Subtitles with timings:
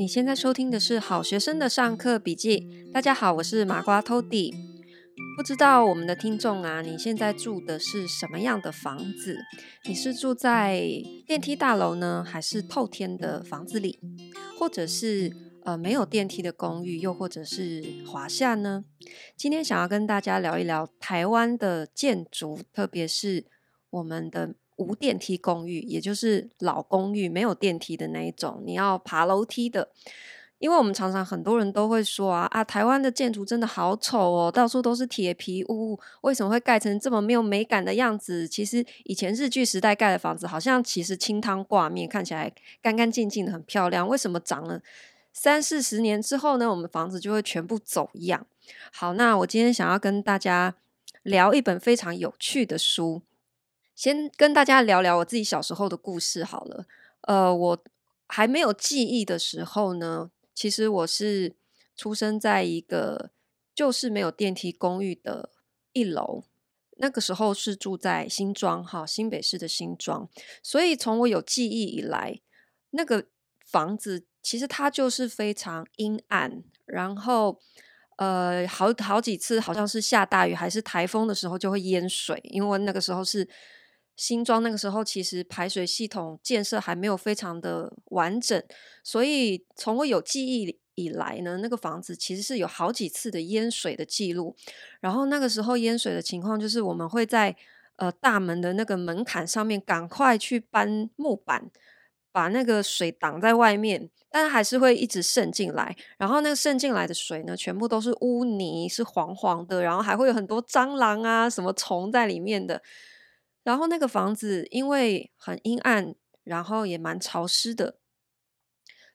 [0.00, 2.88] 你现在收听的是好学生的上课笔记。
[2.90, 4.50] 大家好，我是麻瓜 Tody。
[5.36, 9.36] 不知道我们的听众啊，你现在住的是什么样的房子？
[9.84, 10.80] 你是住在
[11.26, 14.00] 电梯大楼呢，还是透天的房子里？
[14.58, 18.86] 或者是呃没有电梯的公寓，又或者是华夏呢？
[19.36, 23.44] 今天想要跟大家聊一聊台湾的建筑，特别是
[23.90, 24.54] 我们的。
[24.80, 29.90] 无电梯公寓，也就是老公寓，没有电梯的那一种，你要爬楼梯的。
[30.58, 38.46] 因为我们常常很多人都会说啊啊，台湾的建筑真的好丑哦，到处都是铁皮屋，为什么会盖成这么没有美感的样子？
[38.46, 44.06] 其实以前日据时代盖的房子，好像其实清汤挂面，看起来干干净净的，很漂亮。
[44.06, 44.82] 为什么长了
[45.32, 48.46] 三四十年之后呢，我们房子就会全部走样？
[48.92, 50.74] 好，那我今天想要跟大家
[51.22, 53.22] 聊一本非常有趣的书。
[54.00, 56.86] 先跟大家聊聊我自己小时候的故事好了。
[57.28, 57.84] 呃，我
[58.26, 61.54] 还没有记忆的时候呢，其实我是
[61.94, 63.30] 出生在一个
[63.74, 65.50] 就是没有电梯公寓的
[65.92, 66.44] 一楼。
[66.96, 70.26] 那个时候是住在新庄哈，新北市的新庄。
[70.62, 72.40] 所以从我有记忆以来，
[72.92, 73.26] 那个
[73.66, 77.60] 房子其实它就是非常阴暗，然后
[78.16, 83.46] 呃，好好几次好像是下大雨还是台风的时候就会淹水，因为那个时候是。
[84.20, 88.62] 新庄那个时候，其实排水系统建设还没有非常的完整，
[89.02, 94.54] 所以从我有记忆以来呢，那个房子其实是有好几次的淹水的记录。
[95.00, 97.56] 然后那个时候淹水的情况，就是我们会在
[97.96, 101.70] 呃大门的那个门槛上面赶快去搬木板，
[102.30, 105.96] 把那个水挡在外面，但还是会一直渗进来。
[106.18, 112.82] 然后那个渗进来的水呢，全部都是污泥，是黄黄的，然后还会有很多蟑螂啊、什么虫在里面的。
[113.70, 118.00] 然后那个房子因为很阴暗，然后也蛮潮湿的，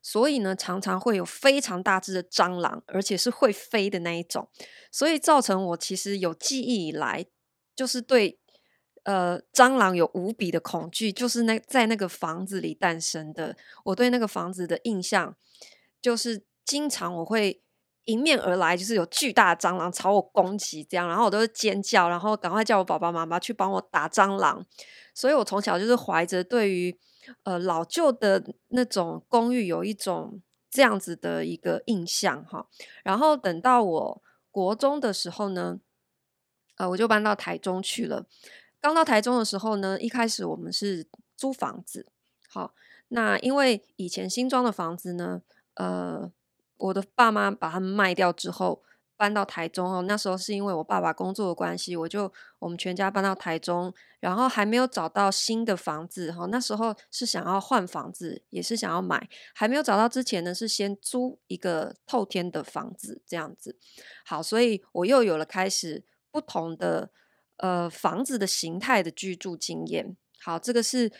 [0.01, 4.49] 所以呢，常常会有非常大只的蟑螂，而且是会飞的那一种，
[4.89, 7.25] 所以造成我其实有记忆以来，
[7.75, 8.39] 就是对
[9.03, 13.57] 呃蟑螂有无比的恐惧，就是那在那个房子里诞生的。
[13.83, 15.35] 我对那个房子的印象，
[16.01, 17.61] 就是经常我会。
[18.05, 24.63] 迎面而来，就是有巨大的蟑螂朝我攻击，这样，然后我都是尖叫，然后赶快叫我爸爸妈妈去帮我打蟑螂。
[25.13, 26.95] 所以我从小就是怀着对于
[27.43, 32.67] 呃老旧的那种公寓有一种这样子的一个印象哈。
[33.03, 34.21] 然后等到我
[34.51, 35.79] 国中的时候呢，
[36.77, 38.27] 呃，我就搬到台中去了。
[38.79, 42.05] 刚到台中的时候呢，一开始我们是租房子，
[42.49, 42.75] 好，
[43.07, 45.41] 那因为以前新装的房子呢，
[45.73, 46.31] 呃。
[46.77, 48.83] 我的爸妈把他们卖掉之后，
[49.17, 50.01] 搬到台中哦。
[50.01, 56.45] 那时候是因为我爸爸工作的关系，我就我们全家搬到台中，然后还没有找到新的房子哈。
[56.47, 63.77] 那时候是想要换房子，也是想要买，还没有找到之前呢，是先租一个透天的房子这样子。
[64.25, 67.09] 好，所以我又有了开始不同的
[67.57, 70.17] 呃房子的形态的居住经验。
[70.41, 71.11] 好，这个是。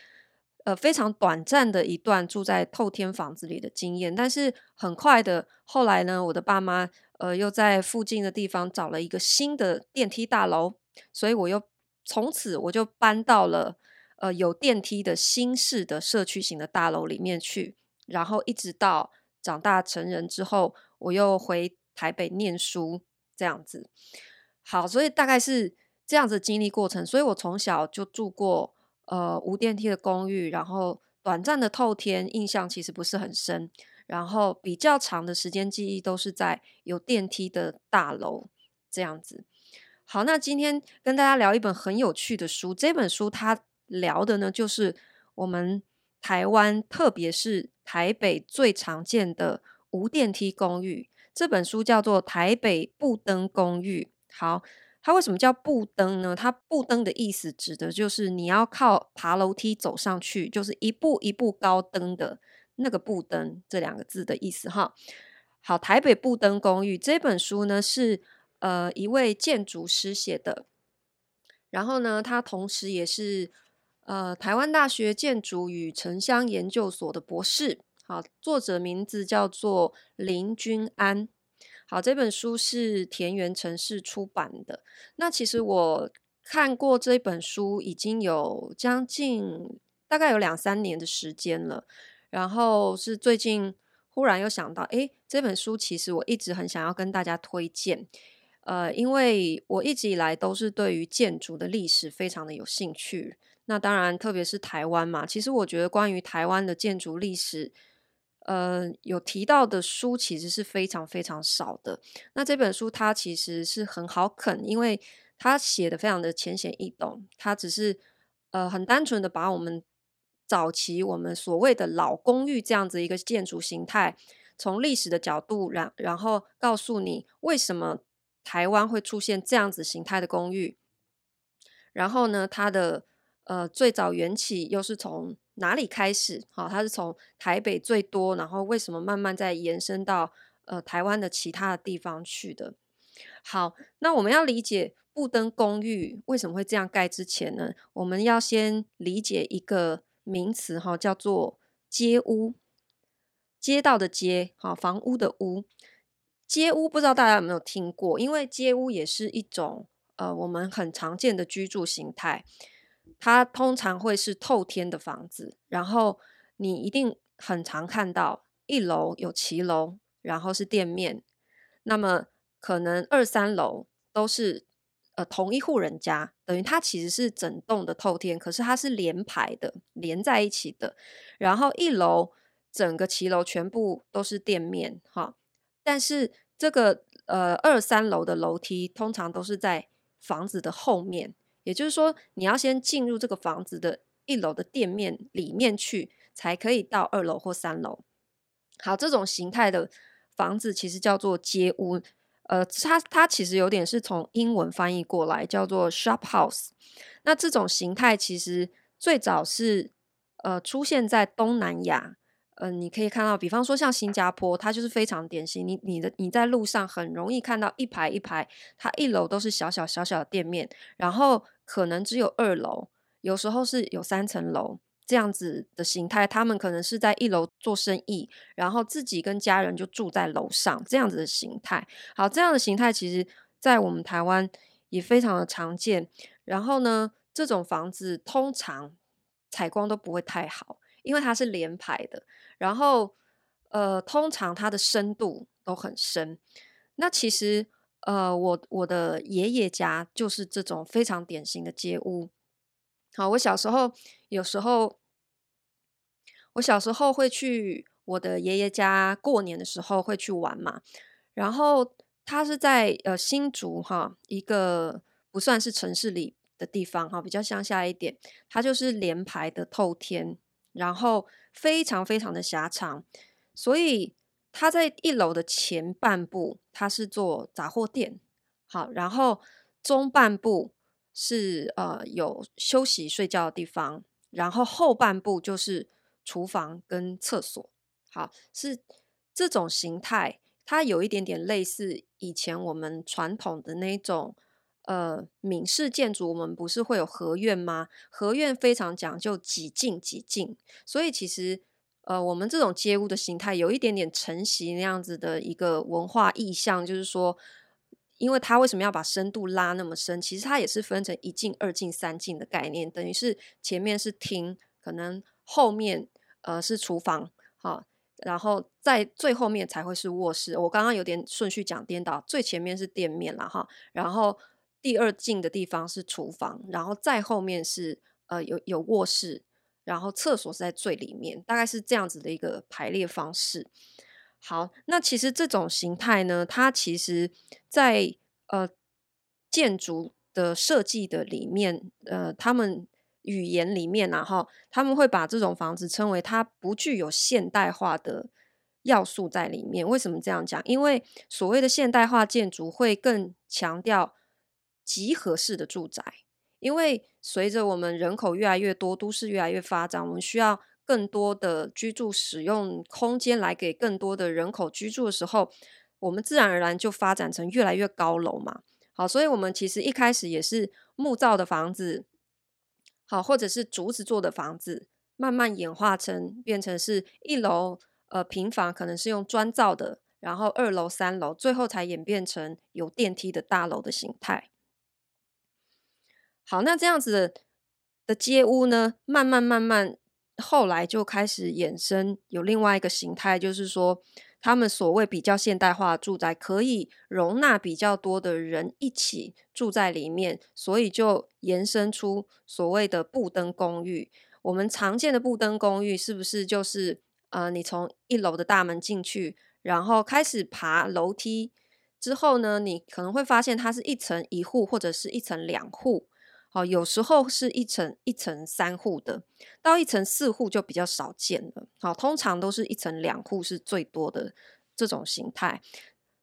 [0.66, 6.90] 呃，非常短暂的一段住在透天房子里的经验，但是很快的，后来呢，我的爸妈
[7.20, 10.74] 呃又在附近的地方找了一个新的电梯大楼，
[11.12, 11.62] 所以我又
[12.04, 13.78] 从此我就搬到了
[14.18, 17.76] 呃有电梯的新式的社区型的大楼里面去，
[18.08, 23.04] 然后一直到长大成人之后，我又回台北念书
[23.36, 23.88] 这样子。
[24.64, 28.74] 好，所以大概是这样子经历过程，所以我从小就住过。
[29.06, 33.70] 呃，无电梯的公寓，然后短暂的透天，印象其实不是很深。
[34.06, 38.48] 然后比较长的时间记忆都是在有电梯的大楼
[38.88, 39.44] 这样子。
[40.04, 42.72] 好，那今天跟大家聊一本很有趣的书。
[42.72, 44.94] 这本书它聊的呢，就是
[45.34, 45.82] 我们
[46.20, 51.08] 台湾，特别是台北最常见的无电梯公寓。
[51.34, 54.08] 这本书叫做《台北步登公寓》。
[54.36, 54.62] 好。
[55.06, 56.34] 它为什么叫步登呢？
[56.34, 62.40] 它步登的意思指的就是你要靠爬楼梯走上去，就是一步一步高登的
[62.74, 64.94] 那个步登这两个字的意思哈。
[65.62, 68.20] 好，台北步登公寓这本书呢是
[68.58, 70.66] 呃一位建筑师写的，
[71.70, 73.52] 然后呢他同时也是
[74.06, 77.78] 呃台湾大学建筑与城乡研究所的博士。
[78.08, 81.28] 好，作者名字叫做林君安。
[81.88, 84.82] 好，这本书是田园城市出版的。
[85.14, 86.10] 那其实我
[86.42, 89.78] 看过这本书已经有将近
[90.08, 91.86] 大概有两三年的时间了。
[92.28, 93.72] 然后是最近
[94.10, 98.08] 忽然又想到，诶，这本书其实我一直很想要跟大家推荐。
[98.62, 103.36] 呃，因为我一直以来都是对于建筑的历史非常的有兴趣。
[103.66, 107.72] 那当然，特别是台湾嘛，其实我觉得关于台湾的建筑历史。
[108.46, 112.00] 呃有提到的书其实是非常非常少的。
[112.32, 115.00] 那这本书它其实是很好啃，因为
[115.38, 118.00] 它写的非常的浅显易懂，它只是
[118.50, 119.82] 呃很单纯的把我们
[120.46, 124.16] 早期我们所谓的老公寓这样子一个建筑形态，
[124.56, 127.98] 从历史的角度，然然后告诉你为什么
[128.44, 130.78] 台湾会出现这样子形态的公寓，
[131.92, 133.06] 然后呢，它的
[133.44, 136.46] 呃最早缘起又是从哪里开始？
[136.50, 140.32] 好，它是从台北最多，然后为什么慢慢再延伸到
[140.64, 142.74] 呃台湾的其他的地方去的？
[143.42, 151.58] 好，那我们要理解布登公寓为什么会这样盖之前呢，我们要先理解一个名词哈，叫做
[151.88, 152.54] 街屋。
[153.58, 155.64] 街道的街，好，房屋的屋。
[156.46, 158.20] 街屋不知道大家有没有听过？
[158.20, 162.44] 因为街屋也是一种呃我们很常见的居住形态。
[163.18, 166.18] 它通常会是透天的房子，然后
[166.56, 171.22] 你一定很常看到一楼有骑楼，然后是店面。
[171.82, 172.26] 那么
[172.60, 174.66] 可能二三楼都是
[175.14, 180.96] 呃同一户人家，等于它其实是整栋的透天，可是它是连排的，连在一起的。
[181.38, 182.32] 然后一楼。
[182.72, 185.34] 整个骑楼全部都是店面，哈，
[185.82, 189.88] 但是这个呃二三楼的楼梯通常都是在
[190.20, 191.34] 房子的后面，
[191.66, 198.04] 也就是说你要先进入这个房子的一楼的店面里面去，才可以到二楼或三楼。
[198.78, 199.90] 好，这种形态的
[200.36, 202.00] 房子其实叫做街屋，
[202.44, 206.68] 呃，它它其实有点是从英文翻译过来，叫做 shop house。
[207.24, 209.90] 那这种形态其实最早是
[210.44, 212.16] 呃出现在东南亚。
[212.56, 215.66] 嗯、你可以看到，比方说像新加坡，它就是非常典型。
[215.66, 218.48] 你你的你在路上很容易看到一排一排，
[218.78, 222.88] 它一楼都是小小小小的店面，然后可能只有二楼，
[223.20, 226.26] 有时候是有三层楼这样子的形态。
[226.26, 231.86] 他们可能是在一楼做生意，然后自己跟家人就住在楼上这样子的形态。
[232.14, 233.26] 好，这样的形态其实
[233.60, 234.48] 在我们台湾
[234.88, 236.08] 也非常的常见。
[236.44, 238.92] 然后呢，这种房子通常
[239.50, 240.78] 采光都不会太好。
[241.06, 242.24] 因为它是连排的，
[242.58, 243.14] 然后
[243.70, 246.36] 呃，通常它的深度都很深。
[246.96, 247.68] 那其实
[248.00, 252.30] 呃，我我的爷爷家就是这种非常典型的街屋。
[253.14, 253.92] 好，我小时候
[254.28, 254.98] 有时候，
[256.54, 260.82] 我小时候会去我的爷爷家过年的时候会去玩嘛。
[261.34, 261.94] 然后
[262.24, 268.16] 他是在呃新竹哈，一个不算是城市里的地方哈，比较乡下一点。
[268.48, 270.38] 它就是连排的透天。
[270.76, 273.04] 然后非常非常的狭长，
[273.54, 274.14] 所以
[274.52, 278.20] 它在一楼的前半部，它是做杂货店，
[278.66, 279.40] 好，然后
[279.82, 280.72] 中半部
[281.12, 285.88] 是呃有休息睡觉的地方，然后后半部就是
[286.24, 287.70] 厨房跟厕所，
[288.10, 288.78] 好，是
[289.34, 294.36] 这种形态，它有一点点类似以前我们传统的那种。
[294.86, 297.88] 呃，闽式建筑我们不是会有合院吗？
[298.08, 301.60] 合院非常讲究几进几进，所以其实
[302.02, 307.36] 呃，我们这种街屋的形态有一点点承袭那样子的一个文化意象，就是说，
[308.18, 310.22] 因为它为什么要把深度拉那么深？
[310.22, 316.06] 其实它也是分成一进、二进、三进的概念，等于是前面是厅，可能后面
[316.42, 317.88] 呃是厨房，好，
[318.18, 320.56] 然后在最后面才会是卧室。
[320.56, 324.38] 我刚刚有点顺序讲颠倒，最前面是店面了哈，然后。
[324.86, 329.42] 第二进的地方是厨房，然后再后面是呃有有卧室，
[329.82, 333.68] 然后厕所是在最里面，大概是这样子的一个排列方式。
[334.38, 337.32] 好，那其实这种形态呢，它其实
[337.68, 338.14] 在
[338.46, 338.68] 呃
[339.50, 342.86] 建筑的设计的里面，呃，他们
[343.22, 348.28] 语言里面然后他们会把这种房子称为它不具有现代化的
[348.82, 349.84] 要素在里面。
[349.84, 350.62] 为什么这样讲？
[350.64, 354.14] 因为所谓的现代化建筑会更强调。
[354.86, 356.02] 集合式的住宅，
[356.60, 365.50] 因为随着我们人口越来越多，都市越来越发展，我们需要更多的居住使用空间来给更多的人口居住的时候，
[365.98, 368.62] 我们自然而然就发展成越来越高楼嘛。
[368.94, 372.06] 好，所以我们其实一开始也是木造的房子，
[373.06, 377.78] 好，或者是竹子做的房子，慢慢演化成变成是一楼
[378.08, 384.50] 呃平房，可能是用砖造的，然后二楼、三楼，最后才演变成有电梯的大楼的形态。
[386.48, 387.34] 好，那这样子的
[388.06, 389.96] 的街屋呢，慢慢慢慢，
[390.36, 394.00] 后来就开始衍生有另外一个形态，就是说，
[394.40, 404.12] 他们所谓比较现代化的住宅，可以容纳比较多的人一起住在里面，所以就延伸出所谓的布灯公寓。
[404.42, 407.00] 我们常见的布灯公寓，是不是就是
[407.30, 411.50] 呃，你从一楼的大门进去，然后开始爬楼梯
[411.98, 416.06] 之后呢，你可能会发现它是一层一户或者是一层两户，
[416.56, 419.22] 哦，有时候是一层一层三户的，
[419.60, 421.66] 到一层四户就比较少见了。
[421.78, 424.32] 好，通常都是一层两户是最多的
[424.74, 425.60] 这种形态。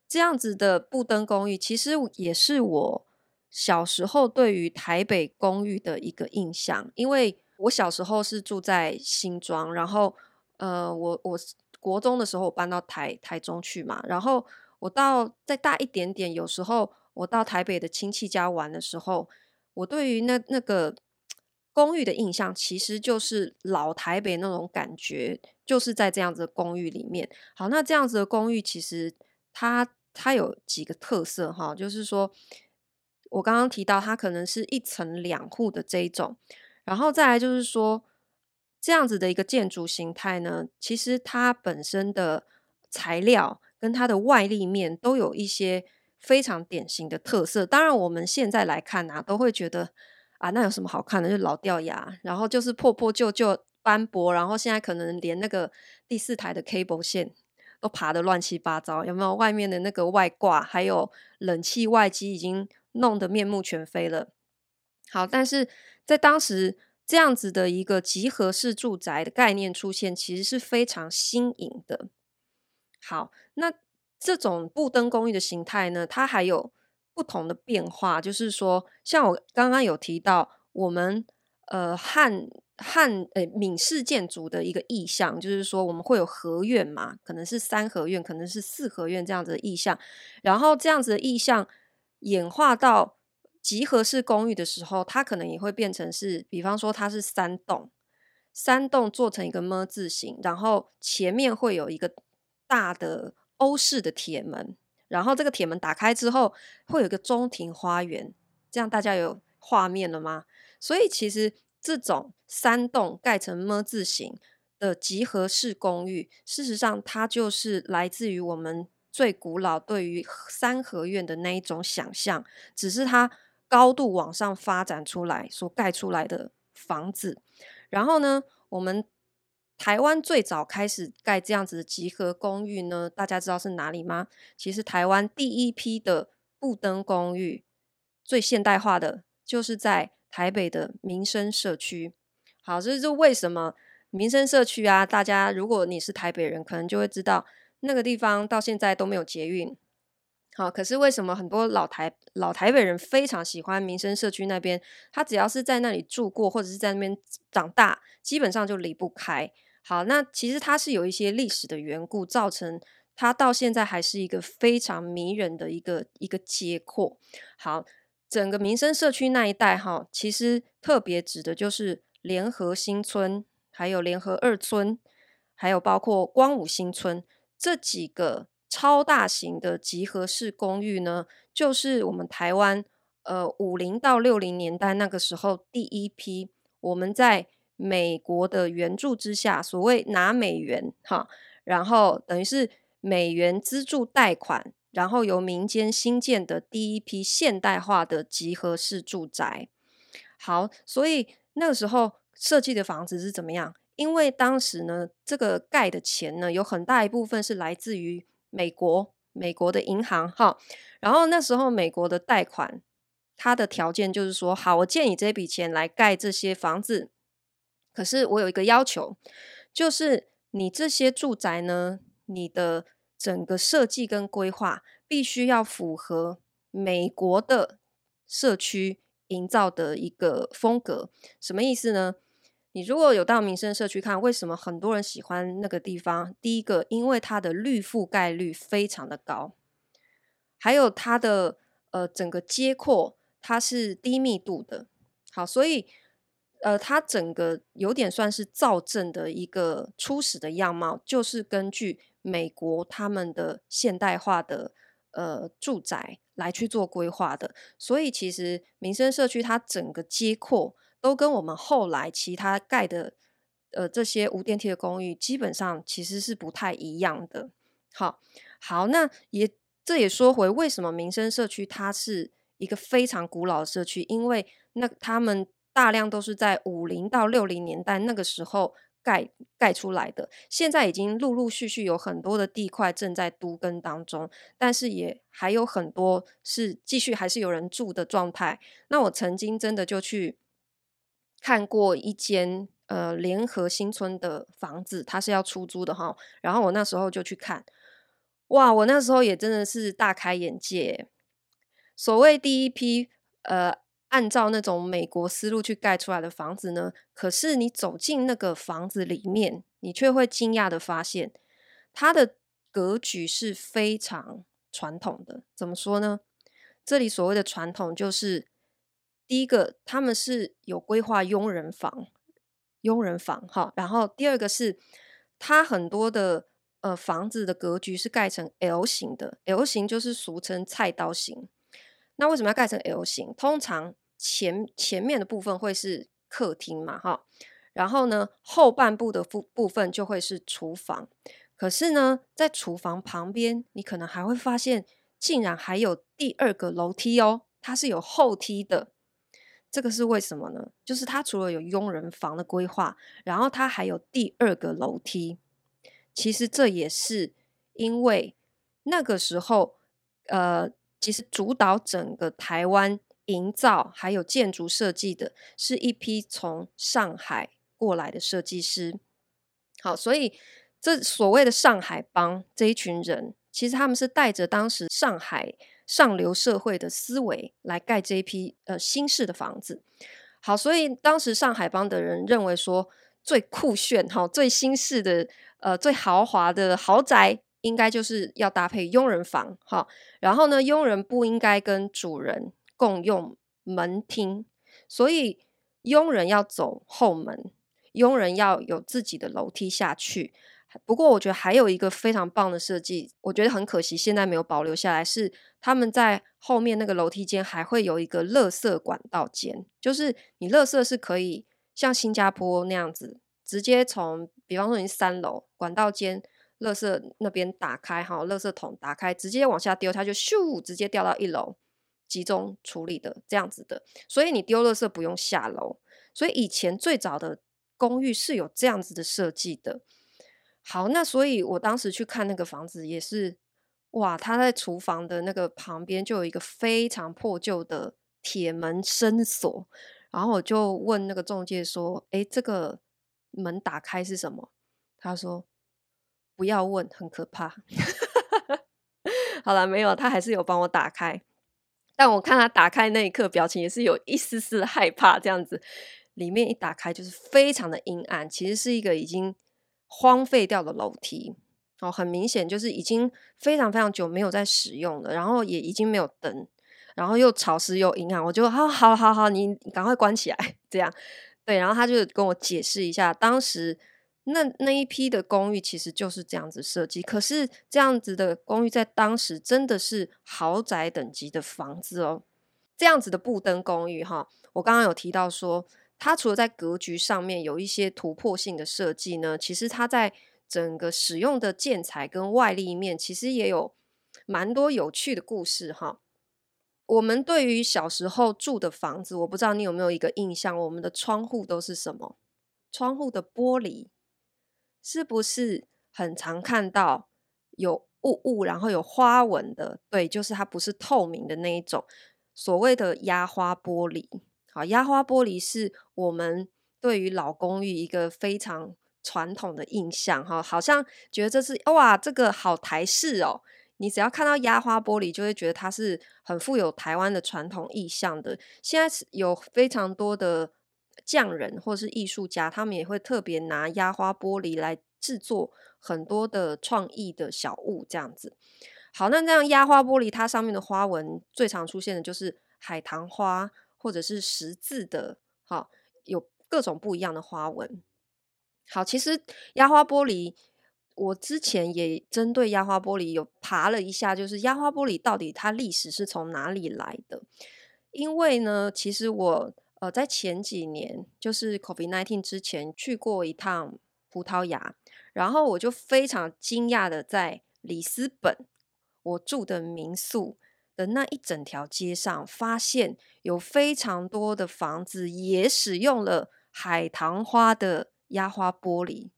[0.08, 3.08] 这样子的布灯公寓，其实也是我
[3.52, 10.16] 小时候对于台北公寓的一个印象，因为我小时候是住在新庄，然后
[10.58, 11.40] 呃，我我
[11.80, 14.44] 国中的时候我搬到台台中去嘛，然后
[14.80, 19.30] 我到再大一点点，有时候我到台北的亲戚家玩的时候，
[19.74, 20.96] 我对于那那个
[21.72, 27.30] 公寓的印象，其实就是老台北那种感觉，就是在这样子的公寓里面。
[27.56, 29.16] 好，那这样子的公寓其实
[29.52, 32.32] 它它有几个特色哈，就是说
[33.32, 36.38] 我刚刚提到它可能是一层两户的这一种。
[36.86, 38.04] 然后再来就是说，
[38.80, 42.46] 这样子的一个建筑形态呢，其实它本身的
[42.92, 45.86] 材料跟它的外立面都有一些
[46.24, 47.66] 非常典型的特色。
[47.66, 49.92] 当然，我们现在来看啊，都会觉得
[50.40, 51.30] 啊，那有什么好看的？
[51.30, 55.72] 就老掉牙，然后就是破破旧旧、斑驳，然后现在可能连那个
[56.08, 57.32] 第四台的 cable 线
[57.80, 59.36] 都爬得乱七八糟，有没有？
[59.36, 64.32] 外面的那个外挂，还有冷气外机，已经弄得面目全非了。
[65.12, 65.68] 好，但是。
[66.06, 66.78] 在当时，
[67.08, 72.10] 这样子的一个集合式住宅的概念出现，其实是非常新颖的。
[73.02, 73.72] 好，那
[74.24, 76.72] 这种布灯公寓的形态呢，它还有
[77.14, 81.26] 不同的变化，就是说，像我刚刚有提到，我们
[81.68, 90.00] 呃汉汉呃闽式建筑的一个意象，就是说我们会有合院嘛，可能是三合院，可能是四合院这样子的意象，
[90.42, 91.68] 然后这样子的意象
[92.20, 93.18] 演化到。
[93.64, 97.90] 集合式公寓的时候，它可能也会变成是，比方说它是三栋，
[98.52, 102.12] 三栋做成一个么字形，然后前面会有一个
[102.68, 104.76] 大的欧式的铁门，
[105.08, 106.54] 然后这个铁门打开之后，
[106.88, 108.34] 会有一个中庭花园，
[108.70, 110.44] 这样大家有画面了吗？
[110.80, 114.38] 所以其实这种三栋盖成么字形
[114.78, 122.44] 的集合式公寓，事实上它就是来自于我们最古老对于三合院的那一种想象，
[122.76, 123.32] 只是它。
[123.70, 127.42] 高度往上发展出来所盖出来的房子，
[127.90, 129.04] 然后呢，我们
[129.84, 134.28] 台湾最早开始盖这样子的集合公寓呢，大家知道是哪里吗？
[134.56, 137.66] 其实台湾第一批的布灯公寓
[138.24, 142.14] 最现代化的，就是在台北的民生社区。
[142.62, 143.76] 好，这是为什么
[144.10, 145.06] 民生社区啊？
[145.06, 147.46] 大家如果你是台北人，可能就会知道
[147.82, 149.76] 那个地方到现在都没有捷运。
[150.56, 154.82] 好，可是为什么很多老台老台北人非常喜欢民生社区那边？
[155.12, 157.18] 他只要是在那里住过，或者是在那边
[157.52, 159.52] 长大，基本上就离不开。
[159.84, 162.80] 好，那其实它是有一些历史的缘故，造成
[163.16, 167.20] 它到现在还是一个非常迷人的一个一个街廓。
[167.58, 167.86] 好，
[168.30, 174.98] 整个民生社区那一带哈，其实特别指的就是联合新村，还有联合二村，
[175.54, 177.24] 还有包括光武新村
[177.60, 178.48] 这几个。
[178.76, 182.84] 超大型的集合式公寓呢，就是我们台湾
[183.22, 186.50] 呃五零到六零年代那个时候第一批，
[186.80, 191.28] 我们在美国的援助之下，所谓拿美元哈，
[191.64, 199.70] 然后等于是美元资助贷款，然后由民间新建的第一批现代化的集合式住宅。
[200.38, 203.74] 好，所以那个时候设计的房子是怎么样？
[203.96, 208.26] 因为当时呢，这个盖的钱呢，有很大一部分是来自于。
[208.56, 210.60] 美国，美国的银行哈，
[211.00, 212.84] 然后那时候美国的贷款，
[213.36, 217.10] 它的条件就是说，好，我借你这笔钱来盖这些房子，
[217.94, 219.16] 可是我有一个要求，
[219.72, 222.86] 就是你这些住宅呢，你的
[223.18, 226.40] 整个设计跟规划必须要符合
[226.72, 227.78] 美国的
[228.28, 232.16] 社区营造的一个风格，什么意思呢？
[232.76, 236.36] 你如果有到民生社区看，为什么很多人喜欢那个地方？
[236.42, 239.56] 第一个，因为它的绿覆盖率非常的高，
[240.58, 241.60] 还有它的
[241.92, 244.88] 呃整个街廓它是低密度的，
[245.32, 245.86] 好，所以
[246.64, 254.74] 呃它整个有点算是造镇的一个初始的样貌，就是根据美国他们的现代化的
[255.12, 260.76] 呃住宅来去做规划的，所以其实民生社区它整个街廓。
[261.04, 263.12] 都跟我们后来其他盖的
[263.72, 267.50] 呃这些无电梯的公寓基本上其实是不太一样的。
[267.94, 268.22] 好，
[268.62, 269.52] 好，那也
[269.84, 280.30] 这也说回为什么民生社区它是一个非常古老的社区，因为那他们大量都是在五零到六零年代那个时候盖盖出来的。
[280.48, 288.60] 现在已经陆陆续续有很多的地块正在都更当中，但是也还有很多是继续还是有人住的状态。
[288.90, 290.38] 那我曾经真的就去
[291.42, 296.16] 看过一间呃联合新村的房子，它是要出租的哈。
[296.42, 297.66] 然后我那时候就去看，
[298.50, 301.08] 哇，我那时候也真的是大开眼界。
[301.96, 303.10] 所谓第一批
[303.42, 303.83] 呃。
[304.14, 311.34] 按照那种美国思路去盖出来的房子呢，可是你走进那个房子里面，你却会惊讶的发现，
[311.92, 312.36] 它的
[312.72, 315.42] 格局是非常传统的。
[315.56, 316.20] 怎么说呢？
[316.86, 318.48] 这里所谓的传统，就是
[319.28, 322.06] 第一个，他们是有规划佣人房，
[322.82, 323.74] 佣人房哈。
[323.76, 324.78] 然后第二个是，
[325.40, 326.48] 它很多的
[326.82, 331.50] 呃房子的格局是盖成 L 型的，L 型就是俗称菜刀型。
[332.18, 333.34] 那为什么要盖成 L 型？
[333.36, 337.24] 通常前前面的部分会是客厅嘛，哈，
[337.74, 341.08] 然后呢，后半部的部部分就会是厨房。
[341.56, 344.86] 可是呢，在厨房旁边，你可能还会发现，
[345.20, 348.90] 竟然还有第二个楼梯哦，它是有后梯的。
[349.72, 350.72] 这个是为什么呢？
[350.84, 355.38] 就是它除了有佣人房的规划，然后它还有第二个楼梯。
[356.14, 357.32] 其实这也是
[357.74, 358.36] 因为
[358.84, 359.76] 那个时候，
[360.28, 363.00] 呃，其实主导整个台湾。
[363.26, 369.00] 营造还有建筑设计的是一批从上海过来的设计师。
[369.82, 370.34] 好，所以
[370.82, 375.54] 这所谓的上海帮这一群人，其实他们是带着当时上海
[375.86, 379.82] 上流社会的思维来盖这一批呃新式的房子。
[380.42, 382.90] 好，所以当时上海帮的人认为说，
[383.24, 385.28] 最酷炫、哈最新式的
[385.60, 389.58] 呃最豪华的豪宅，应该就是要搭配佣人房。
[389.64, 389.88] 哈，
[390.20, 392.52] 然后呢，佣人不应该跟主人。
[392.78, 394.46] 共用门厅，
[394.88, 395.40] 所以
[395.84, 397.52] 佣人要走后门，
[397.94, 400.34] 佣人要有自己的楼梯下去。
[400.86, 416.24] 不过，我觉得还有一个非常棒的设计，我觉得很可惜现在没有保留下来，是他们在后面那个楼梯间还会有一个垃圾管道间，就是你垃圾是可以像新加坡那样子，直接从比方说你三楼管道间，
[416.60, 421.56] 垃圾那边打开哈，垃圾桶打开，直接往下丢，它就咻直接掉到一楼。
[422.08, 425.80] 集中处理的这样子的，所以你丢垃圾不用下楼。
[426.14, 427.40] 所以以前最早的
[427.78, 429.82] 公寓是有这样子的设计的。
[430.66, 433.38] 好，那所以我当时去看那个房子也是，
[433.92, 439.68] 哇，他在厨房的那个旁边就有一个非常破旧的铁门深锁。
[440.12, 442.80] 然后我就问那个中介说：“诶，这个
[443.32, 444.52] 门打开是什么？”
[444.96, 445.46] 他说
[446.38, 447.56] ：“不要问，很可怕。
[449.44, 451.24] ”好了，没有，他还是有帮我打开。
[451.96, 455.20] 但我看他打开那一刻，表情也是有一丝丝害怕。
[455.20, 455.62] 这样子，
[456.16, 459.36] 里面一打开就是非常的阴暗，其实是一个已经
[459.88, 461.36] 荒废掉的楼梯
[461.82, 466.48] 哦，很明显就是已经非常非常久没有在使用了，然后也已经没有灯，
[466.96, 468.24] 然后又潮湿又阴暗。
[468.24, 470.94] 我就好好好好，你赶快关起来，这样
[471.46, 471.58] 对。
[471.58, 473.78] 然后他就跟我解释一下，当时。
[474.26, 482.24] 那那一批的公寓其实就是这样子设计，可是这样子的公寓在当时真的是豪宅等级的房子哦。
[482.78, 485.66] 这样子的布灯公寓哈，我刚刚有提到说，
[486.00, 490.14] 它除了在格局上面有一些突破性的设计呢，其实它在
[490.48, 493.76] 整个使用的建材跟外立面，其实也有
[494.26, 496.00] 蛮多有趣的故事哈。
[496.86, 502.18] 我们对于小时候住的房子，我不知道你有没有一个印象，我们的窗户都是什么？
[502.72, 503.90] 窗户的玻璃。
[504.84, 507.08] 是不是很常看到
[507.52, 509.80] 有雾雾，然后有花纹的？
[509.90, 511.86] 对，就是它不是透明的那一种，
[512.34, 514.10] 所谓的压花玻璃。
[514.54, 516.50] 好，压花玻璃是我们
[516.82, 520.24] 对于老公寓一个非常传统的印象。
[520.26, 523.42] 哈，好像觉得这是哇，这个好台式哦。
[523.78, 528.38] 你只要看到压花玻璃，就会觉得它是很富有台湾的传统意象的。
[528.62, 530.52] 现在是有非常多的。
[531.06, 538.38] 匠人或是艺术家，他们也会特别拿压花玻璃来制作很多的创意的小物，这样子。
[538.94, 545.70] 好，那这样压花玻璃，它上面的花纹最常出现的就是海棠花，或者是十字的，好，
[546.06, 547.82] 有各种不一样的花纹。
[548.70, 549.24] 好，其实
[549.56, 550.36] 压花玻璃，
[550.94, 557.24] 我之前也针对压花玻璃有爬了一下，就是压花玻璃到底它历史是从哪里来的？
[557.92, 559.54] 因为呢，其实我。
[559.84, 563.78] 呃，在前几年，就是 COVID-19 之前，去过一趟
[564.10, 564.76] 葡萄牙，
[565.12, 568.46] 然后我就非常惊讶的在里斯本，
[569.02, 570.38] 我住的民宿
[570.78, 579.10] 的那一整条街上，发现有非常多的房子也使用了海棠花的压花玻璃。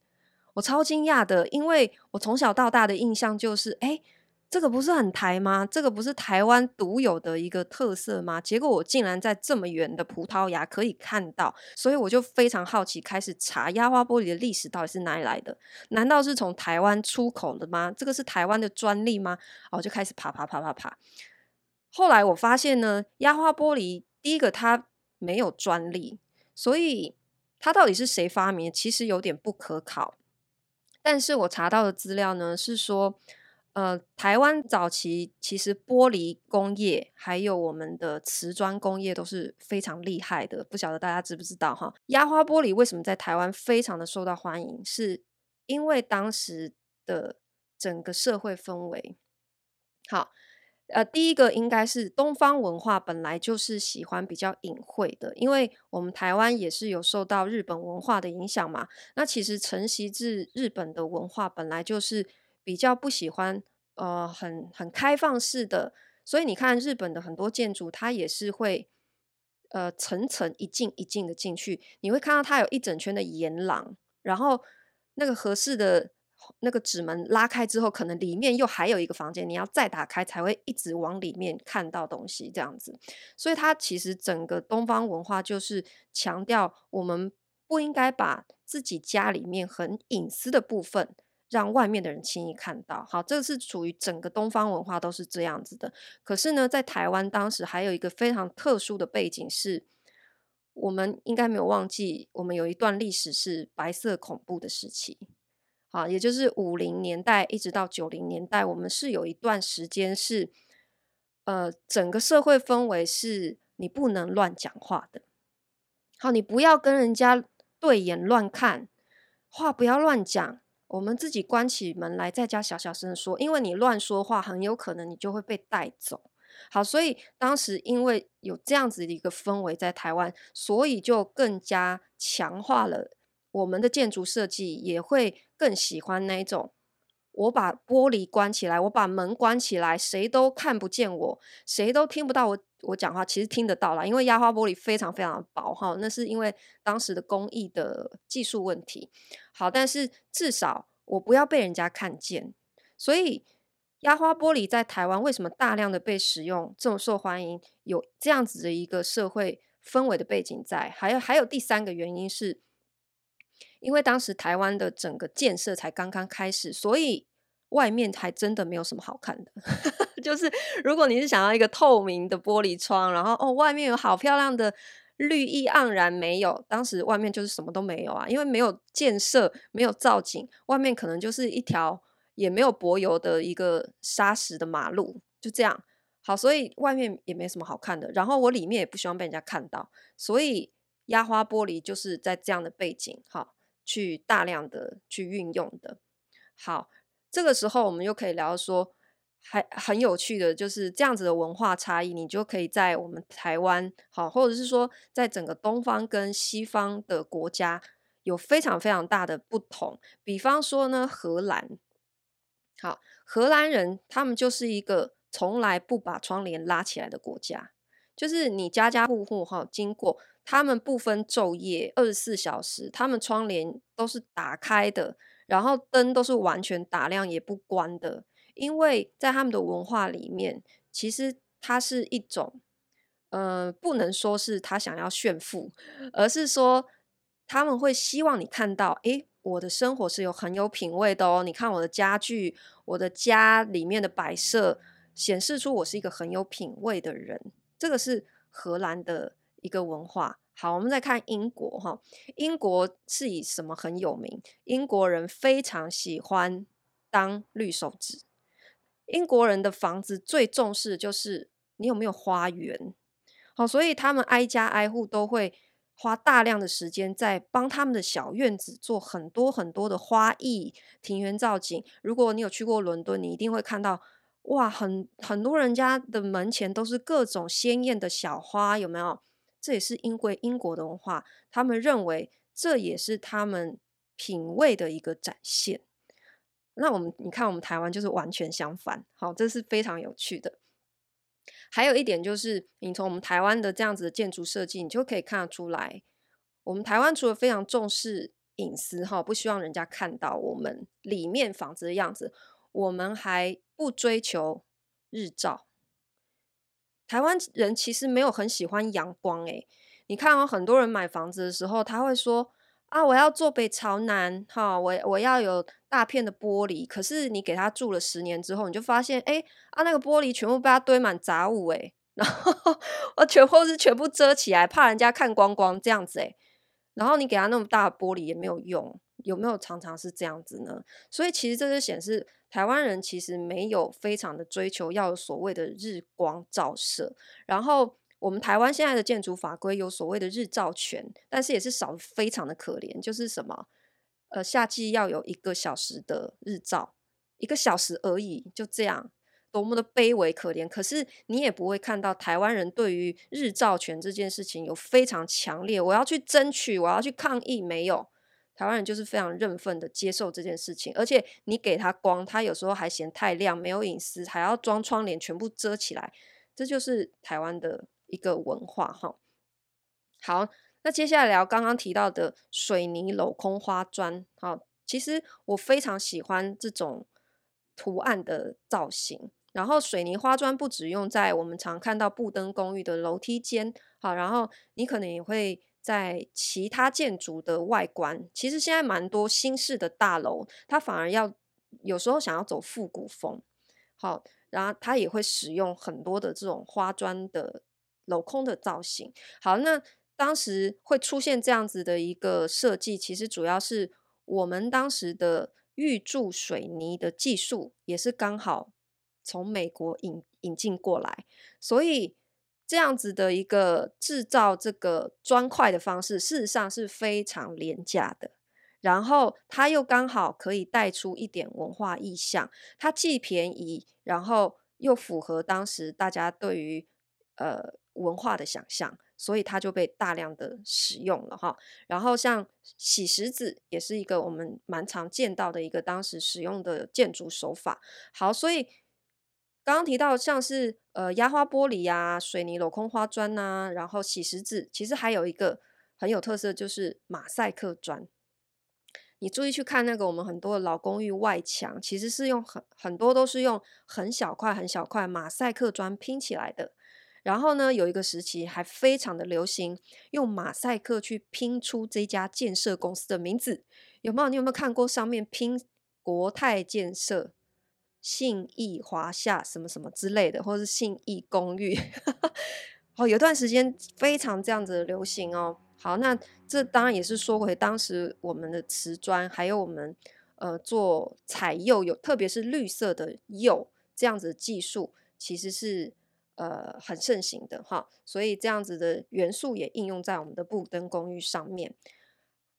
[0.54, 4.02] 我超惊讶的，因为我从小到大的印象就是，哎，
[4.56, 5.68] 这个不是很台吗？
[5.70, 8.40] 这个不是台湾独有的一个特色吗？
[8.40, 15.58] 结果我竟然在这么远的葡萄牙可以看到，所以我就非常好奇，开始查压花玻璃的历史到底是哪里来的？
[15.90, 17.92] 难道是从台湾出口的吗？
[17.94, 19.36] 这个是台湾的专利吗？
[19.70, 20.96] 哦就开始爬爬爬爬爬。
[21.92, 24.86] 后来我发现呢，压花玻璃第一个它
[25.18, 26.18] 没有专利，
[26.54, 27.14] 所以
[27.60, 30.14] 它到底是谁发明，其实有点不可考。
[31.02, 33.18] 但是我查到的资料呢，是说，
[33.76, 40.64] 呃，台湾早期其实玻璃工业还有我们的瓷砖工业都是非常厉害的。
[40.64, 41.92] 不晓得大家知不知道哈？
[42.06, 44.82] 压花玻璃为什么在台湾非常的受到欢迎？
[44.82, 45.22] 是
[45.66, 46.72] 因为当时
[47.04, 47.36] 的
[47.78, 49.18] 整个社会氛围。
[50.08, 50.32] 好。
[50.88, 58.86] 呃，第一个应该是东方文化本来就是喜欢比较隐晦的，因为我们台湾也是有受到日本文化的影响嘛。
[59.16, 62.24] 那其实承袭自日本的文化本来就是
[62.66, 63.62] 比较不喜欢
[63.94, 68.88] 呃很很开放式的，所以你看日本的很多建筑，它也是会
[69.70, 74.60] 呃层层一进一进的进去，你会看到它有一整圈的沿廊，然后
[75.14, 76.10] 那个合适的。
[76.60, 82.96] 那个纸门拉开之后，可能里面又还有一个房间，你要再打开才会一直往里面看到东西，这样子。
[83.38, 87.32] 所以它其实整个东方文化就是强调，我们
[87.66, 91.16] 不应该把自己家里面很隐私的部分
[91.48, 93.04] 让外面的人轻易看到。
[93.08, 95.92] 好，这是属于整个东方文化都是这样子的。
[96.22, 99.86] 可是呢，在台湾当时还有一个非常特殊的背景是，
[100.74, 105.18] 我们应该没有忘记，我们有一段历史是白色恐怖的时期。
[105.92, 110.52] 啊，也就是五零年代一直到九零年代，我们是有一段时间是，
[111.44, 115.22] 呃，整个社会氛围是你不能乱讲话的。
[116.18, 117.42] 好，你不要跟人家
[117.80, 118.88] 对眼乱看，
[119.48, 120.60] 话不要乱讲。
[120.88, 126.30] 我们自己关起门来，在家小小声说，因为你乱说话，很有可能你就会被带走。
[126.70, 133.10] 好，所以当时因为有这样子的一个氛围在台湾，所以就更加强化了。
[133.50, 136.72] 我们的建筑设计也会更喜欢那一种，
[137.36, 143.26] 我把玻璃关起来，我把门关起来，谁都看不见我，谁都听不到我我讲话。
[143.26, 149.10] 其实听得到啦，因为压花玻璃非常非常薄哈，那是因为当时的工艺的技术问题。
[149.52, 152.54] 好，但是至少我不要被人家看见。
[152.96, 153.44] 所以
[154.00, 157.60] 压花玻璃在台湾为什么大量的被使用，这么受欢迎？
[157.82, 162.62] 有这样子的一个社会氛围的背景在，还有还有第三个原因是。
[163.80, 167.26] 因为当时台湾的整个建设才刚刚开始，所以
[167.70, 169.52] 外面还真的没有什么好看的。
[170.22, 170.50] 就是
[170.82, 174.74] 如果你是想要一个透明的玻璃窗，然后哦，外面有好漂亮的
[175.16, 182.02] 绿意盎然，没有，当时外面就是什么都没有啊，因为没有建设，没有造景，外面可能就是一条
[182.34, 185.84] 也没有柏油的一个砂石的马路，就这样。
[186.22, 188.10] 好，所以外面也没什么好看的。
[188.12, 190.72] 然后我里面也不希望被人家看到，所以。
[191.06, 193.54] 压花玻璃就是在这样的背景，好，
[193.86, 195.96] 去大量的去运用的。
[196.58, 196.90] 好，
[197.30, 198.94] 这个时候我们又可以聊说，
[199.42, 207.80] 还很有趣的，就是这样子的文化差异，你就可以在我们台湾，好，或者是说在整个东方跟西方的国家
[208.24, 210.00] 有非常非常大的不同。
[210.24, 211.78] 比方说呢，荷兰，
[212.82, 217.70] 好，荷兰人他们就是一个从来不把窗帘拉起来的国家。
[218.16, 220.18] 就是你家家户户哈，经过
[220.48, 232.60] 他们不分昼夜，二十四小时，他们窗帘都是打开的，然后灯都是完全打亮也不关的，因为在他们的文化里面，其实它是一种，
[233.30, 235.72] 呃，不能说是他想要炫富，
[236.12, 236.86] 而是说
[237.48, 244.78] 他们会希望你看到，诶，我的生活是有很有品味的哦，你看我的家具，我的家里面的摆设，
[245.12, 247.40] 显示出我是一个很有品味的人。
[247.76, 249.34] 这个是荷兰的
[249.66, 250.38] 一个文化。
[250.54, 252.00] 好，我们再看英国哈。
[252.36, 254.40] 英国是以什么很有名？
[254.64, 256.64] 英国人非常喜欢
[257.10, 258.22] 当绿手指。
[259.06, 262.94] 英国人的房子最重视的就是你有没有花园。
[263.54, 265.52] 好，所以他们挨家挨户都会
[265.94, 271.84] 花大量的时间在帮他们的小院子做很多很多的花艺、庭园造景。
[272.02, 274.00] 如果你有去过伦敦，你一定会看到。
[274.48, 279.20] 哇，很很多人家的门前都是各种鲜艳的小花，有没有？
[279.66, 283.80] 这也是因为英国的文化，他们认为这也是他们
[284.14, 285.80] 品味的一个展现。
[286.74, 290.60] 那我们你看，我们台湾就是完全相反，好，这是非常有趣的。
[291.72, 296.04] 还有一点就是，你从我们台湾的这样子的建筑设计，你就可以看得出来，
[296.62, 302.32] 我们台湾除了非常重视隐私哈，不希望人家看到我们里面房子的样子。
[302.70, 304.64] 我们还不追求
[305.10, 305.65] 日照。
[307.08, 309.66] 台湾人其实没有很喜欢阳光诶，
[310.08, 312.50] 你看哦，很多人买房子的时候，他会说
[312.88, 316.86] 啊，我要坐北朝南哈，我我要有大片的玻璃。
[316.86, 322.52] 可是你给他住了十年之后，你就发现，哎啊，那个玻璃全部被他堆满杂物诶， 然后
[323.16, 326.36] 我全部是全部遮起来，怕人家看光光这样子诶。
[326.94, 330.82] 然后你给他那么大的玻璃也没有用，有没有常常是这样子呢？
[331.10, 337.14] 所以其实这就显示台湾人其实没有非常的追求要有所谓的日光照射。
[337.44, 343.66] 然后我们台湾现在的建筑法规有所谓的日照权，但是也是少非常的可怜，就是什么
[344.30, 346.94] 呃夏季要有一个小时的日照，
[347.36, 349.10] 一个小时而已，就这样。
[349.52, 358.08] 多么的卑微可怜，可是你也不会看到台湾人对于日照权这件事情有非常强烈，我要去争取，我要去抗议，没有。
[358.56, 366.12] 台湾人就是非常认份的接受这件事情，而且你给他光，他有时候还嫌太亮，没有隐私，还要装窗帘全部遮起来，
[366.54, 369.16] 这就是台湾的一个文化哈。
[370.22, 370.48] 好，
[370.82, 377.06] 那接下来聊刚刚提到的水泥镂空花砖，好，其实我非常喜欢这种
[377.76, 379.30] 图案的造型。
[379.52, 388.28] 然后水泥花砖不只用在我们常看到布登公寓的楼梯间，好，然后你可能也会在其他建筑的外观。
[388.34, 391.32] 其实现在蛮多新式的大楼，它反而要
[391.82, 393.40] 有时候想要走复古风，
[393.96, 397.62] 好，然后它也会使用很多的这种花砖的
[398.04, 399.12] 镂空的造型。
[399.40, 399.80] 好，那
[400.16, 403.92] 当时会出现这样子的一个设计，其实主要是
[404.24, 408.72] 我们当时的预铸水泥的技术也是刚好。
[409.28, 411.24] 从美国引引进过来，
[411.58, 412.14] 所以
[412.66, 418.32] 这样子的一个制造这个砖块的方式，事实上是非常廉价的。
[418.80, 426.86] 然后它又刚好可以带出一点文化意象，它既便宜，然后又符合当时大家对于
[427.36, 431.56] 呃文化的想象，所以它就被大量的使用了哈。
[431.86, 437.80] 然后像洗石子也是一个我们蛮常见到的一个当时使用的建筑手法。
[438.12, 438.66] 好，所以。
[439.66, 445.58] 刚刚提到像是呃压花玻璃啊、水泥镂空花砖呐、然后洗石子，其实还有一个
[445.98, 448.06] 很有特色，就是马赛克砖。
[449.18, 456.72] 你注意去看那个我们很多的老公寓外墙，其实是用很很多都是用很小块很小块马赛克砖拼起来的。
[457.24, 459.76] 然后呢，有一个时期还非常的流行
[460.12, 463.64] 用马赛克去拼出这家建设公司的名字，
[464.02, 464.28] 有没有？
[464.28, 465.60] 你有没有看过上面拼
[466.04, 467.32] 国泰建设？
[468.06, 471.76] 信义华夏什么什么之类的，或者是信义公寓，
[472.94, 475.56] 哦，有段时间非常这样子流行哦。
[475.76, 476.16] 好，那
[476.46, 479.96] 这当然也是说回当时我们的瓷砖，还有我们
[480.36, 483.66] 呃做彩釉有，特别是绿色的釉
[483.96, 485.92] 这样子的技术，其实是
[486.36, 487.88] 呃很盛行的哈。
[488.04, 491.74] 所以这样子的元素也应用在我们的布登公寓上面。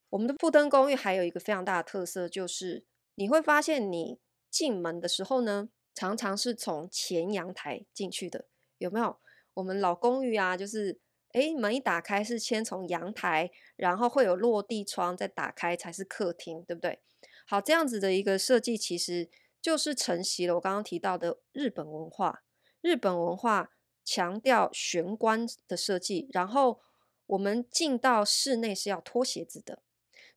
[0.10, 2.84] 我们的布登公寓还有一个非常大的特色，就是
[3.16, 4.20] 你会发现你。
[4.58, 8.48] 进门的时候呢，常常是从前阳台进去的，
[8.80, 9.20] 有没有？
[9.54, 11.00] 我们老公寓啊，就是
[11.34, 17.00] 诶，门一打开是先从阳台，然后会有落地窗，再打开才是客厅，对不对？
[17.46, 19.30] 好，这样子的一个设计，其实
[19.62, 22.42] 就是承袭了我刚刚提到的日本文化。
[22.82, 23.70] 日本文化
[24.04, 26.80] 强调玄关的设计，然后
[27.28, 29.84] 我们进到室内是要脱鞋子的。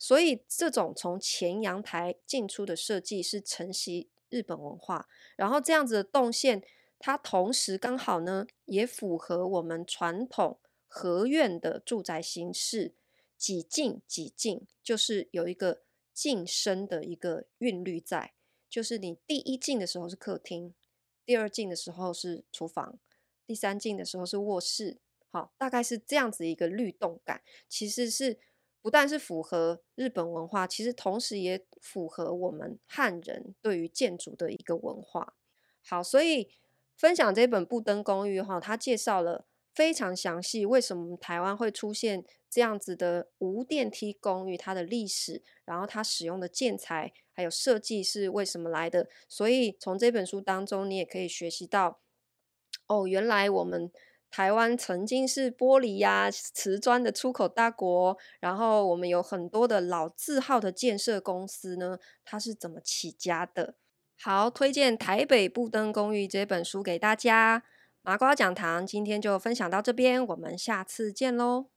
[0.02, 6.62] 所以，这种从前阳台进出的设计是承袭日本文化，然后这样子的动线，
[6.98, 10.58] 它同时刚好呢，也符合我们传统
[10.88, 12.94] 合院的住宅形式，
[13.36, 15.82] 几进几进，就是有一个
[16.14, 18.32] 进深的一个韵律在，
[18.70, 20.72] 就是你第一进的时候是客厅，
[21.26, 22.98] 第二进的时候是厨房，
[23.46, 24.96] 第三进的时候是卧室，
[25.28, 28.38] 好，大概是这样子一个律动感，其实是。
[28.82, 35.34] 不但是符合日本文化，其实同时也符合我们汉人对于建筑的一个文化。
[35.82, 36.48] 好，所以
[36.96, 49.08] 分享这本布登公寓哈，它介绍了非常详细为什么台湾会出现这样子的无电梯公寓，它的历史，然后它使用的建材还有设计是为什么来的。
[49.28, 52.00] 所以从这本书当中，你也可以学习到，
[52.86, 53.92] 哦，原来我们。
[54.30, 63.74] 台湾曾经是玻璃呀、啊、瓷砖的出口大国，然后我们有很多的老字号的建设公司呢，它是怎么起家的？
[64.16, 67.64] 好，推荐《台北布登公寓》这本书给大家。
[68.02, 71.70] 麻瓜讲堂今天就分享到这边，我们下次见喽。